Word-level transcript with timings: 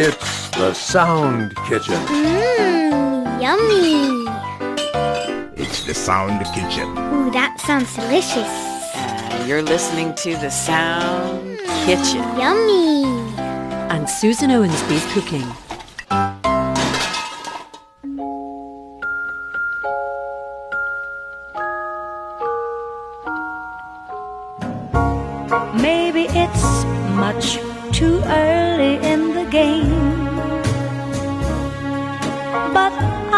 It's 0.00 0.50
the 0.50 0.72
Sound 0.74 1.56
Kitchen. 1.66 1.96
Mmm, 2.06 3.42
yummy. 3.42 4.30
It's 5.60 5.82
the 5.86 5.92
Sound 5.92 6.46
Kitchen. 6.54 6.88
Ooh, 6.96 7.32
that 7.32 7.58
sounds 7.58 7.96
delicious. 7.96 8.46
Uh, 8.94 9.44
you're 9.48 9.60
listening 9.60 10.14
to 10.14 10.36
the 10.36 10.50
Sound 10.50 11.58
Kitchen. 11.84 12.22
Yummy. 12.38 13.06
And 13.90 14.08
Susan 14.08 14.52
Owens' 14.52 14.80
Owensby's 14.82 15.04
cooking. 15.14 15.42
Maybe 25.82 26.28
it's 26.38 26.84
much 27.16 27.58
too 27.92 28.22
early 28.26 29.07
in. 29.58 29.88
But 32.76 32.92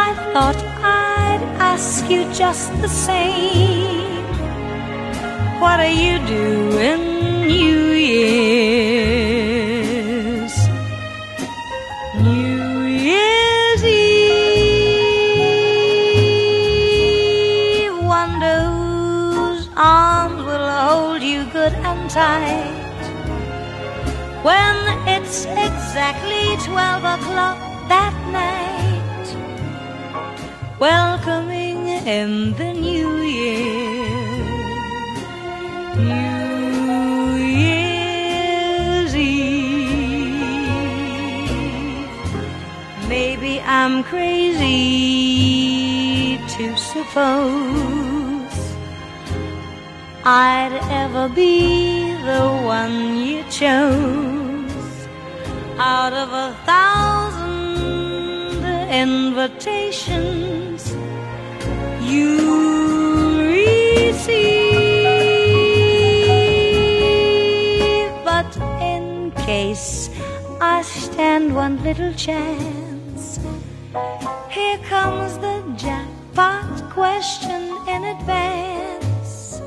I 0.06 0.08
thought 0.32 0.60
I'd 0.82 1.42
ask 1.72 2.08
you 2.10 2.20
just 2.32 2.70
the 2.80 2.88
same. 2.88 4.24
What 5.62 5.78
are 5.86 5.96
you 6.04 6.18
doing, 6.26 7.02
New 7.46 7.82
Year's? 8.12 8.86
New 12.28 12.84
Year's 13.08 13.82
Eve. 13.84 14.30
Wonder 18.16 18.58
whose 19.36 19.66
arms 19.76 20.40
will 20.48 20.68
hold 20.84 21.22
you 21.22 21.40
good 21.56 21.74
and 21.90 22.10
tight. 22.10 22.78
When 24.48 24.76
it's 25.30 25.44
exactly 25.44 26.56
12 26.66 27.04
o'clock 27.04 27.58
that 27.86 28.14
night, 28.34 29.28
welcoming 30.80 31.86
in 31.86 32.52
the 32.54 32.72
new 32.72 33.18
year. 33.18 34.18
New 35.94 37.36
Year's 37.64 39.14
Eve. 39.14 39.46
Maybe 43.08 43.60
I'm 43.60 44.02
crazy 44.02 44.68
to 46.56 46.76
suppose 46.76 48.74
I'd 50.24 50.76
ever 50.90 51.28
be 51.28 52.14
the 52.24 52.48
one 52.64 53.16
you 53.16 53.44
chose 53.48 54.49
out 55.80 56.12
of 56.12 56.30
a 56.30 56.54
thousand 56.66 58.62
invitations 58.92 60.92
you 62.02 63.40
receive. 63.40 64.76
But 68.22 68.54
in 68.82 69.30
case 69.46 70.10
I 70.60 70.82
stand 70.82 71.56
one 71.56 71.82
little 71.82 72.12
chance, 72.12 73.40
here 74.50 74.76
comes 74.84 75.38
the 75.38 75.62
jackpot 75.78 76.90
question 76.90 77.74
in 77.88 78.04
advance. 78.04 79.62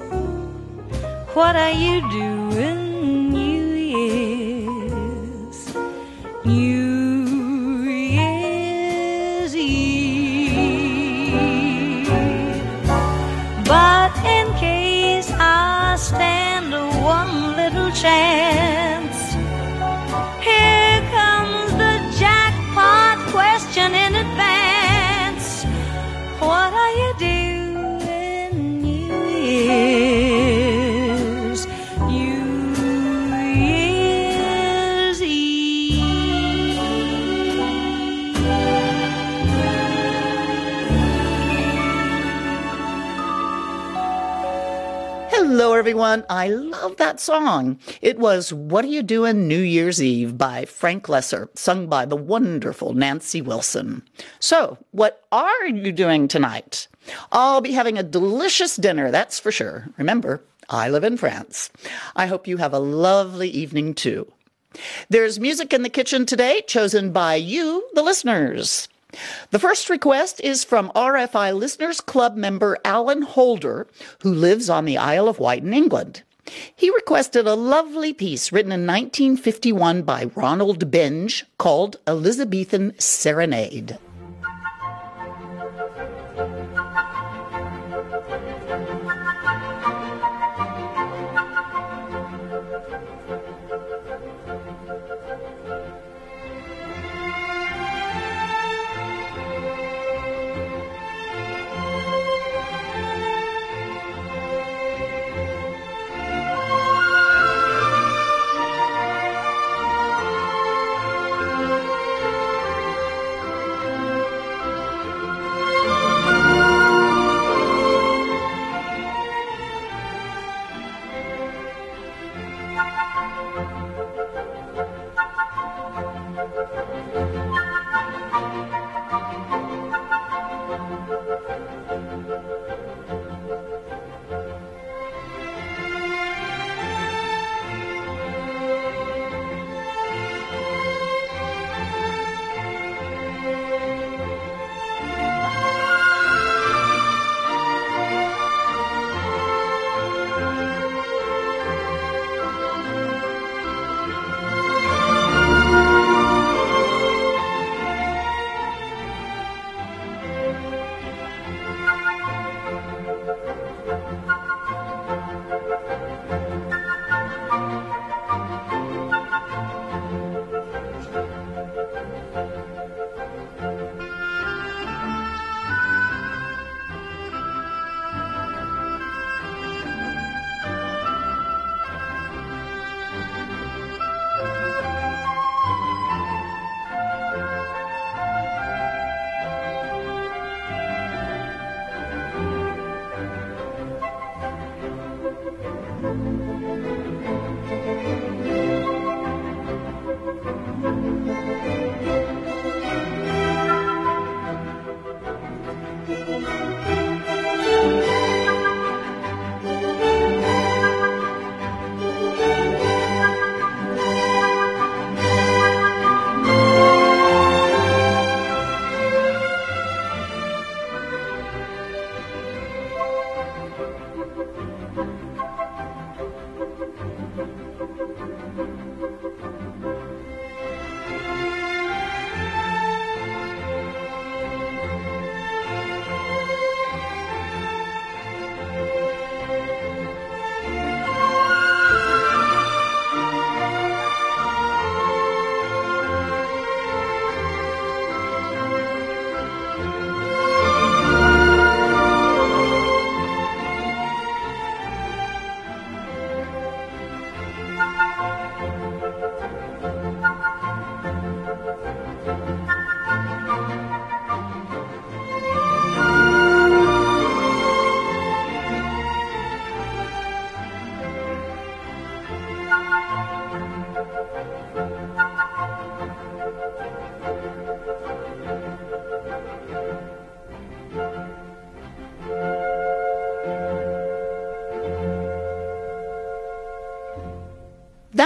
What 1.33 1.55
are 1.55 1.71
you 1.71 2.07
doing, 2.11 2.82
everyone. 45.83 46.23
I 46.29 46.47
love 46.47 46.95
that 46.95 47.19
song. 47.19 47.77
It 48.01 48.17
was 48.17 48.53
What 48.53 48.85
Are 48.85 48.87
You 48.87 49.03
Doing 49.03 49.49
New 49.49 49.59
Year's 49.59 50.01
Eve 50.01 50.37
by 50.37 50.63
Frank 50.63 51.07
Loesser, 51.07 51.49
sung 51.59 51.87
by 51.87 52.05
the 52.05 52.15
wonderful 52.15 52.93
Nancy 52.93 53.41
Wilson. 53.41 54.01
So, 54.39 54.77
what 54.91 55.25
are 55.29 55.67
you 55.67 55.91
doing 55.91 56.29
tonight? 56.29 56.87
I'll 57.33 57.59
be 57.59 57.73
having 57.73 57.97
a 57.97 58.03
delicious 58.03 58.77
dinner, 58.77 59.11
that's 59.11 59.41
for 59.41 59.51
sure. 59.51 59.89
Remember, 59.97 60.41
I 60.69 60.87
live 60.87 61.03
in 61.03 61.17
France. 61.17 61.69
I 62.15 62.27
hope 62.27 62.47
you 62.47 62.55
have 62.55 62.73
a 62.73 62.79
lovely 62.79 63.49
evening 63.49 63.93
too. 63.93 64.31
There's 65.09 65.37
music 65.37 65.73
in 65.73 65.83
the 65.83 65.89
kitchen 65.89 66.25
today, 66.25 66.61
chosen 66.65 67.11
by 67.11 67.35
you, 67.35 67.89
the 67.93 68.03
listeners. 68.03 68.87
The 69.51 69.59
first 69.59 69.89
request 69.89 70.41
is 70.41 70.63
from 70.63 70.91
RFI 70.95 71.57
Listeners 71.57 72.01
Club 72.01 72.35
member 72.35 72.77
Alan 72.83 73.21
Holder, 73.21 73.87
who 74.21 74.33
lives 74.33 74.69
on 74.69 74.85
the 74.85 74.97
Isle 74.97 75.27
of 75.27 75.39
Wight 75.39 75.63
in 75.63 75.73
England. 75.73 76.23
He 76.75 76.89
requested 76.89 77.47
a 77.47 77.55
lovely 77.55 78.13
piece 78.13 78.51
written 78.51 78.71
in 78.71 78.85
1951 78.85 80.01
by 80.03 80.25
Ronald 80.35 80.91
Binge 80.91 81.45
called 81.57 81.97
Elizabethan 82.05 82.93
Serenade. 82.99 83.97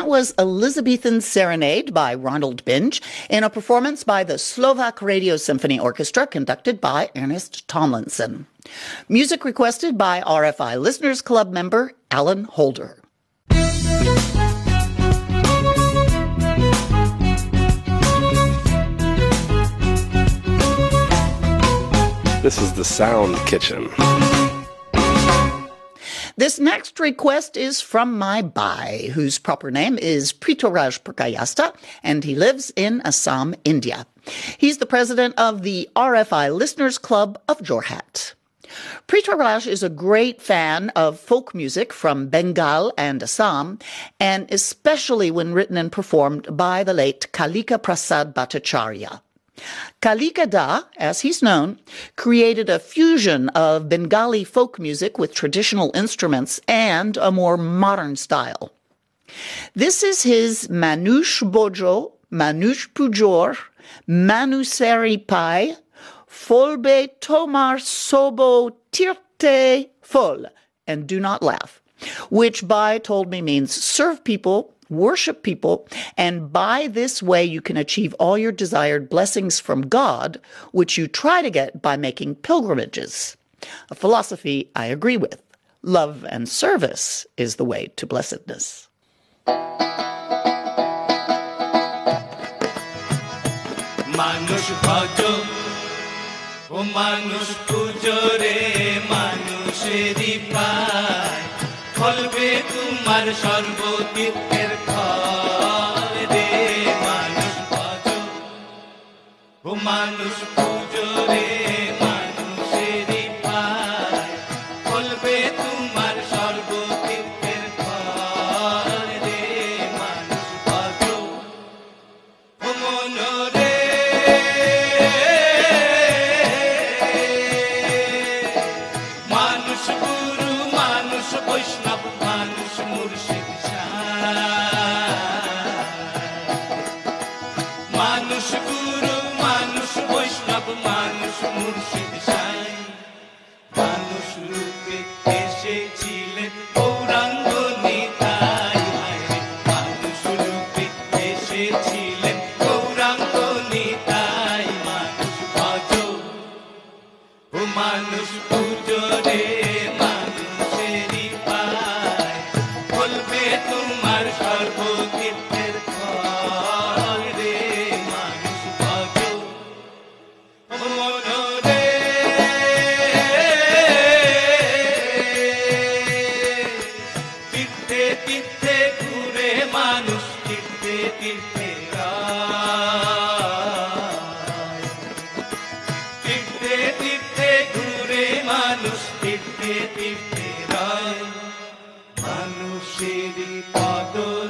Was 0.07 0.33
Elizabethan 0.39 1.19
Serenade 1.19 1.93
by 1.93 2.13
Ronald 2.13 2.63
Binge 2.63 3.01
in 3.29 3.43
a 3.43 3.49
performance 3.49 4.05
by 4.05 4.23
the 4.23 4.37
Slovak 4.37 5.01
Radio 5.01 5.35
Symphony 5.35 5.77
Orchestra 5.77 6.25
conducted 6.25 6.79
by 6.79 7.11
Ernest 7.13 7.67
Tomlinson. 7.67 8.47
Music 9.09 9.43
requested 9.43 9.97
by 9.97 10.21
RFI 10.21 10.79
Listeners 10.79 11.19
Club 11.19 11.51
member 11.51 11.91
Alan 12.09 12.45
Holder. 12.45 13.01
This 22.41 22.61
is 22.61 22.71
the 22.71 22.85
Sound 22.85 23.35
Kitchen. 23.45 23.89
This 26.39 26.59
next 26.59 26.99
request 26.99 27.57
is 27.57 27.81
from 27.81 28.15
my 28.15 28.43
Bai, 28.43 29.09
whose 29.15 29.39
proper 29.39 29.71
name 29.71 29.97
is 29.97 30.31
Prithwiraj 30.31 31.01
Purkayastha, 31.01 31.73
and 32.03 32.23
he 32.23 32.35
lives 32.35 32.71
in 32.75 33.01
Assam, 33.01 33.55
India. 33.65 34.05
He's 34.59 34.77
the 34.77 34.85
president 34.85 35.33
of 35.35 35.63
the 35.63 35.89
RFI 35.95 36.55
Listeners 36.55 36.99
Club 36.99 37.41
of 37.47 37.57
Jorhat. 37.61 38.35
Prithwiraj 39.07 39.65
is 39.65 39.81
a 39.81 39.89
great 39.89 40.39
fan 40.39 40.91
of 40.91 41.19
folk 41.19 41.55
music 41.55 41.91
from 41.91 42.27
Bengal 42.27 42.93
and 42.99 43.23
Assam, 43.23 43.79
and 44.19 44.45
especially 44.53 45.31
when 45.31 45.55
written 45.55 45.75
and 45.75 45.91
performed 45.91 46.55
by 46.55 46.83
the 46.83 46.93
late 46.93 47.29
Kalika 47.33 47.81
Prasad 47.81 48.35
Bhattacharya. 48.35 49.21
Kalika 50.01 50.49
Da, 50.49 50.83
as 50.97 51.21
he's 51.21 51.41
known, 51.41 51.79
created 52.15 52.69
a 52.69 52.79
fusion 52.79 53.49
of 53.49 53.89
Bengali 53.89 54.43
folk 54.43 54.79
music 54.79 55.17
with 55.17 55.33
traditional 55.33 55.91
instruments 55.95 56.59
and 56.67 57.17
a 57.17 57.31
more 57.31 57.57
modern 57.57 58.15
style. 58.15 58.73
This 59.73 60.03
is 60.03 60.23
his 60.23 60.67
Manush 60.67 61.41
Bhojo, 61.51 62.13
Manush 62.31 62.91
Pujore, 62.93 63.57
Manuseri 64.07 65.25
Paay, 65.25 65.75
Folbe 66.29 67.09
Tomar 67.19 67.77
Sorbo 67.77 68.75
Tirther 68.91 69.85
Fol, 70.01 70.45
and 70.85 71.07
do 71.07 71.19
not 71.19 71.41
laugh, 71.41 71.81
which 72.29 72.67
Bai 72.67 72.99
told 72.99 73.29
me 73.29 73.41
means 73.41 73.73
serve 73.73 74.23
people 74.23 74.73
worship 74.88 75.42
people, 75.42 75.74
and 76.16 76.52
by 76.52 76.88
this 76.88 77.22
way 77.22 77.44
you 77.44 77.60
can 77.60 77.76
achieve 77.76 78.12
all 78.14 78.36
your 78.36 78.52
desired 78.52 79.08
blessings 79.08 79.58
from 79.58 79.88
God, 79.88 80.30
which 80.72 80.98
you 80.98 81.06
try 81.08 81.38
to 81.42 81.50
get 81.50 81.80
by 81.80 81.96
making 81.96 82.36
pilgrimages. 82.36 83.36
A 83.90 83.94
philosophy 83.94 84.70
I 84.76 84.86
agree 84.86 85.16
with. 85.16 85.40
Love 85.82 86.24
and 86.28 86.48
service 86.48 87.26
is 87.36 87.56
the 87.56 87.64
way 87.64 87.82
to 87.98 88.06
blessedness. 88.06 88.66
মানুষ 94.20 94.64
ভজ 94.86 95.18
ও 96.76 96.78
মানুষ 96.98 97.46
পুজো 97.68 98.18
রে 98.42 98.56
মানুষেরই 99.12 100.34
পায় 100.52 101.42
ফলবে 101.96 102.48
তোমার 102.72 103.26
সর্বতীর্থের 103.42 104.55
মানুষ 109.87 110.37
পুজো 110.55 111.07
خورشیدی 192.77 193.63
پادو 193.73 194.47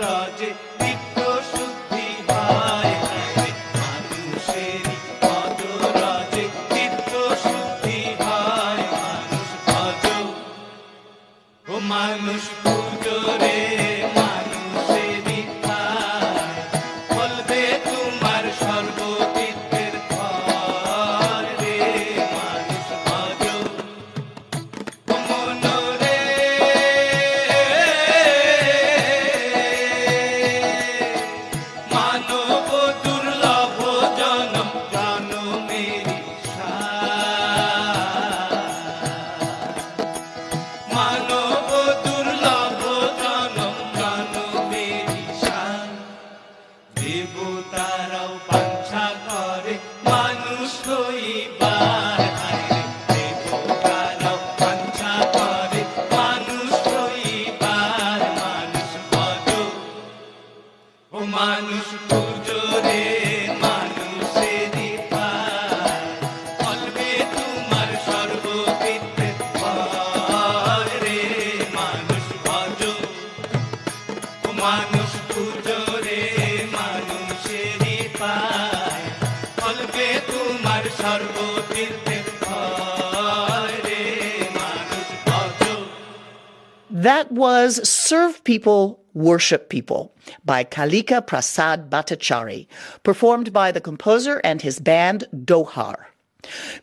That 87.07 87.31
was 87.31 87.87
Serve 87.87 88.43
People, 88.43 88.99
Worship 89.17 89.69
People 89.69 90.13
by 90.45 90.63
Kalika 90.63 91.25
Prasad 91.25 91.89
Bhattacharya, 91.89 92.67
performed 93.01 93.51
by 93.51 93.71
the 93.71 93.81
composer 93.81 94.39
and 94.43 94.61
his 94.61 94.79
band 94.79 95.25
Dohar. 95.35 96.05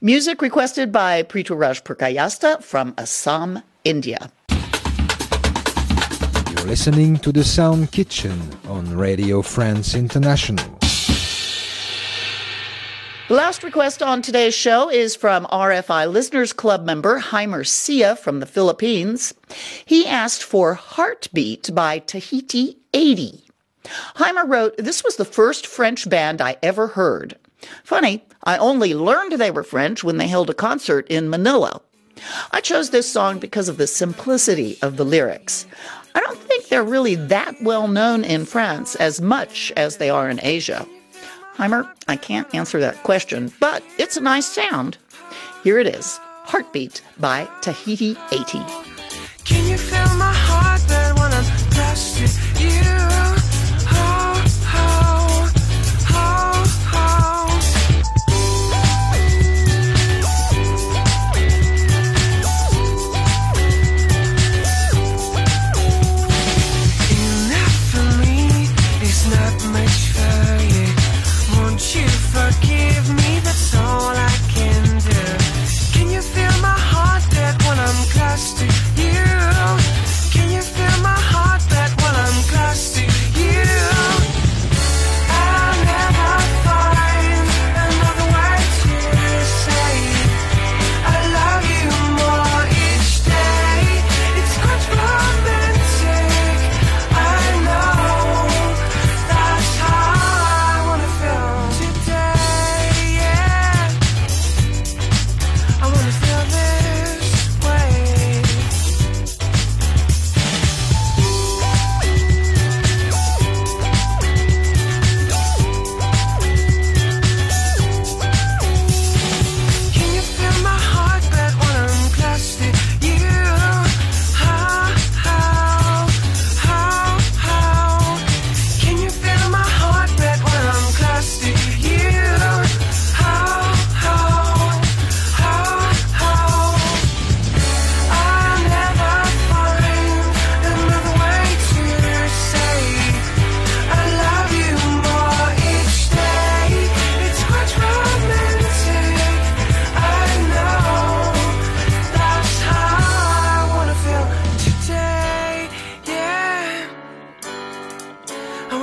Music 0.00 0.42
requested 0.42 0.90
by 0.90 1.22
Prithwiraj 1.22 1.84
Purkayastha 1.84 2.62
from 2.62 2.92
Assam, 2.98 3.62
India. 3.84 4.32
You're 6.50 6.66
listening 6.66 7.18
to 7.18 7.30
the 7.30 7.44
Sound 7.44 7.92
Kitchen 7.92 8.36
on 8.66 8.96
Radio 8.96 9.40
France 9.40 9.94
International. 9.94 10.73
The 13.26 13.34
last 13.34 13.62
request 13.62 14.02
on 14.02 14.20
today's 14.20 14.54
show 14.54 14.90
is 14.90 15.16
from 15.16 15.46
RFI 15.46 16.12
Listeners 16.12 16.52
Club 16.52 16.84
member 16.84 17.18
Heimer 17.18 17.66
Sia 17.66 18.16
from 18.16 18.40
the 18.40 18.46
Philippines. 18.46 19.32
He 19.86 20.06
asked 20.06 20.42
for 20.42 20.74
Heartbeat 20.74 21.74
by 21.74 22.00
Tahiti 22.00 22.76
80. 22.92 23.46
Heimer 24.16 24.46
wrote, 24.46 24.76
This 24.76 25.02
was 25.02 25.16
the 25.16 25.24
first 25.24 25.66
French 25.66 26.06
band 26.10 26.42
I 26.42 26.58
ever 26.62 26.88
heard. 26.88 27.38
Funny, 27.82 28.22
I 28.42 28.58
only 28.58 28.92
learned 28.92 29.32
they 29.32 29.50
were 29.50 29.62
French 29.62 30.04
when 30.04 30.18
they 30.18 30.28
held 30.28 30.50
a 30.50 30.54
concert 30.54 31.08
in 31.08 31.30
Manila. 31.30 31.80
I 32.52 32.60
chose 32.60 32.90
this 32.90 33.10
song 33.10 33.38
because 33.38 33.70
of 33.70 33.78
the 33.78 33.86
simplicity 33.86 34.76
of 34.82 34.98
the 34.98 35.04
lyrics. 35.04 35.64
I 36.14 36.20
don't 36.20 36.38
think 36.40 36.68
they're 36.68 36.84
really 36.84 37.14
that 37.14 37.54
well 37.62 37.88
known 37.88 38.22
in 38.22 38.44
France 38.44 38.96
as 38.96 39.22
much 39.22 39.72
as 39.78 39.96
they 39.96 40.10
are 40.10 40.28
in 40.28 40.40
Asia. 40.42 40.86
Heimer, 41.56 41.88
I 42.08 42.16
can't 42.16 42.52
answer 42.54 42.80
that 42.80 43.02
question, 43.04 43.52
but 43.60 43.82
it's 43.98 44.16
a 44.16 44.20
nice 44.20 44.46
sound. 44.46 44.98
Here 45.62 45.78
it 45.78 45.86
is 45.86 46.18
Heartbeat 46.44 47.02
by 47.18 47.48
Tahiti 47.62 48.16
80. 48.32 48.58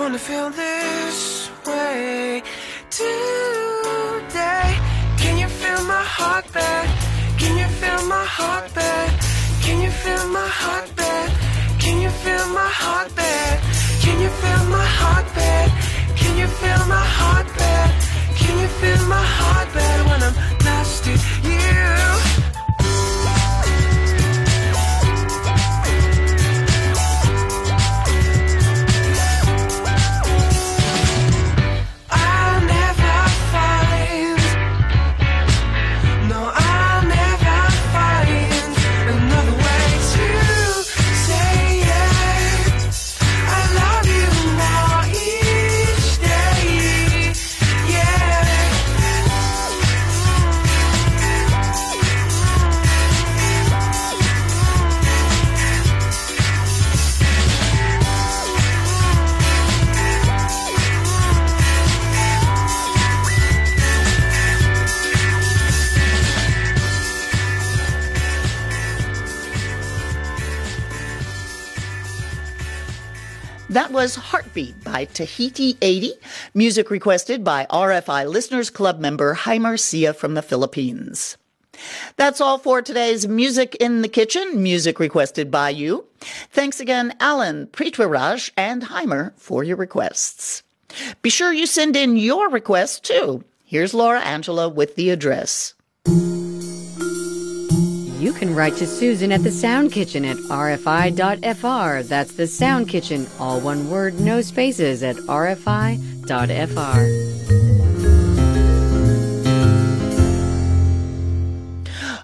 Wanna 0.01 0.17
feel 0.17 0.49
this 0.49 1.51
way 1.67 2.41
today. 2.89 4.69
Can 5.21 5.37
you 5.37 5.47
feel 5.47 5.83
my 5.83 6.03
heartbeat? 6.17 6.89
Can 7.37 7.55
you 7.61 7.67
feel 7.79 8.01
my 8.07 8.25
heartbeat? 8.37 9.11
Can 9.61 9.79
you 9.83 9.91
feel 9.91 10.25
my 10.37 10.47
heartbeat? 10.61 11.29
Can 11.83 12.01
you 12.01 12.09
feel 12.23 12.45
my 12.47 12.69
heartbeat? 12.81 13.59
Can 14.03 14.17
you 14.23 14.29
feel 14.41 14.61
my 14.77 14.85
heartbeat? 14.97 15.69
Can 16.19 16.33
you 16.41 16.47
feel 16.47 16.81
my 16.95 17.05
heartbeat? 17.19 17.91
Can 18.41 18.55
you 18.63 18.69
feel 18.81 19.01
my 19.15 19.23
heartbeat 19.39 19.99
when 20.09 20.19
I'm 20.27 20.35
close 20.61 20.95
That 73.71 73.91
was 73.93 74.15
Heartbeat 74.15 74.83
by 74.83 75.05
Tahiti 75.05 75.77
80, 75.81 76.15
music 76.53 76.91
requested 76.91 77.41
by 77.41 77.65
RFI 77.69 78.27
Listeners 78.27 78.69
Club 78.69 78.99
member 78.99 79.33
Heimer 79.33 79.79
Sia 79.79 80.13
from 80.13 80.33
the 80.33 80.41
Philippines. 80.41 81.37
That's 82.17 82.41
all 82.41 82.57
for 82.57 82.81
today's 82.81 83.29
Music 83.29 83.75
in 83.75 84.01
the 84.01 84.09
Kitchen, 84.09 84.61
music 84.61 84.99
requested 84.99 85.49
by 85.49 85.69
you. 85.69 86.03
Thanks 86.19 86.81
again, 86.81 87.15
Alan, 87.21 87.67
Prithwiraj, 87.67 88.51
and 88.57 88.83
Heimer 88.83 89.31
for 89.37 89.63
your 89.63 89.77
requests. 89.77 90.63
Be 91.21 91.29
sure 91.29 91.53
you 91.53 91.65
send 91.65 91.95
in 91.95 92.17
your 92.17 92.49
requests 92.49 92.99
too. 92.99 93.41
Here's 93.63 93.93
Laura 93.93 94.19
Angela 94.19 94.67
with 94.67 94.97
the 94.97 95.11
address. 95.11 95.75
You 98.21 98.33
can 98.33 98.53
write 98.53 98.75
to 98.75 98.85
Susan 98.85 99.31
at 99.31 99.41
the 99.41 99.49
Sound 99.49 99.91
Kitchen 99.91 100.25
at 100.25 100.37
rfi.fr. 100.37 102.07
That's 102.07 102.33
the 102.33 102.45
Sound 102.45 102.87
Kitchen, 102.87 103.25
all 103.39 103.59
one 103.59 103.89
word, 103.89 104.19
no 104.19 104.41
spaces, 104.41 105.01
at 105.01 105.15
rfi.fr. 105.15 106.01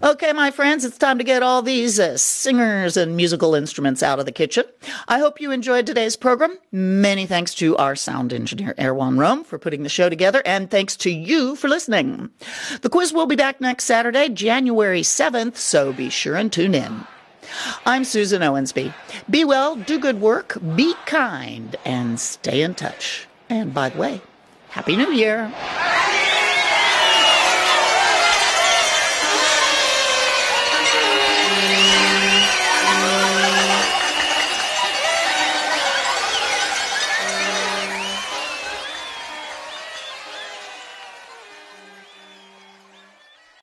Okay, 0.04 0.32
my 0.32 0.52
friends, 0.52 0.86
it's 0.86 0.98
time 0.98 1.18
to 1.18 1.24
get 1.24 1.42
all 1.42 1.64
these 1.64 2.00
uh, 2.00 2.18
singers 2.18 2.98
and 2.98 3.16
musical 3.16 3.56
instruments 3.56 4.04
out 4.04 4.20
of 4.20 4.28
the 4.28 4.32
kitchen. 4.32 4.64
I 5.08 5.18
hope 5.18 5.42
you 5.42 5.50
enjoyed 5.50 5.88
today's 5.88 6.16
program. 6.16 6.56
Many 6.72 7.26
thanks 7.26 7.56
to 7.56 7.76
our 7.78 7.96
sound 7.96 8.32
engineer, 8.32 8.76
Erwan 8.78 9.18
Rome, 9.18 9.44
for 9.44 9.58
putting 9.58 9.82
the 9.82 9.90
show 9.90 10.08
together, 10.08 10.44
and 10.46 10.70
thanks 10.70 10.96
to 10.98 11.10
you 11.10 11.56
for 11.56 11.68
listening. 11.68 12.30
The 12.82 12.90
quiz 12.90 13.12
will 13.12 13.26
be 13.26 13.36
back 13.36 13.60
next 13.60 13.86
Saturday, 13.86 14.30
January 14.30 15.02
7th, 15.02 15.56
so 15.56 15.92
be 15.92 16.12
sure 16.12 16.36
and 16.36 16.54
tune 16.54 16.76
in. 16.76 17.08
I'm 17.84 18.04
Susan 18.04 18.44
Owensby. 18.44 18.94
Be 19.28 19.46
well, 19.46 19.78
do 19.78 19.98
good 19.98 20.22
work, 20.22 20.60
be 20.76 20.94
kind, 21.08 21.76
and 21.86 22.20
stay 22.20 22.62
in 22.62 22.76
touch. 22.76 23.28
And 23.50 23.74
by 23.74 23.90
the 23.90 23.98
way, 23.98 24.22
Happy 24.70 24.96
New 24.96 25.12
Year! 25.12 25.52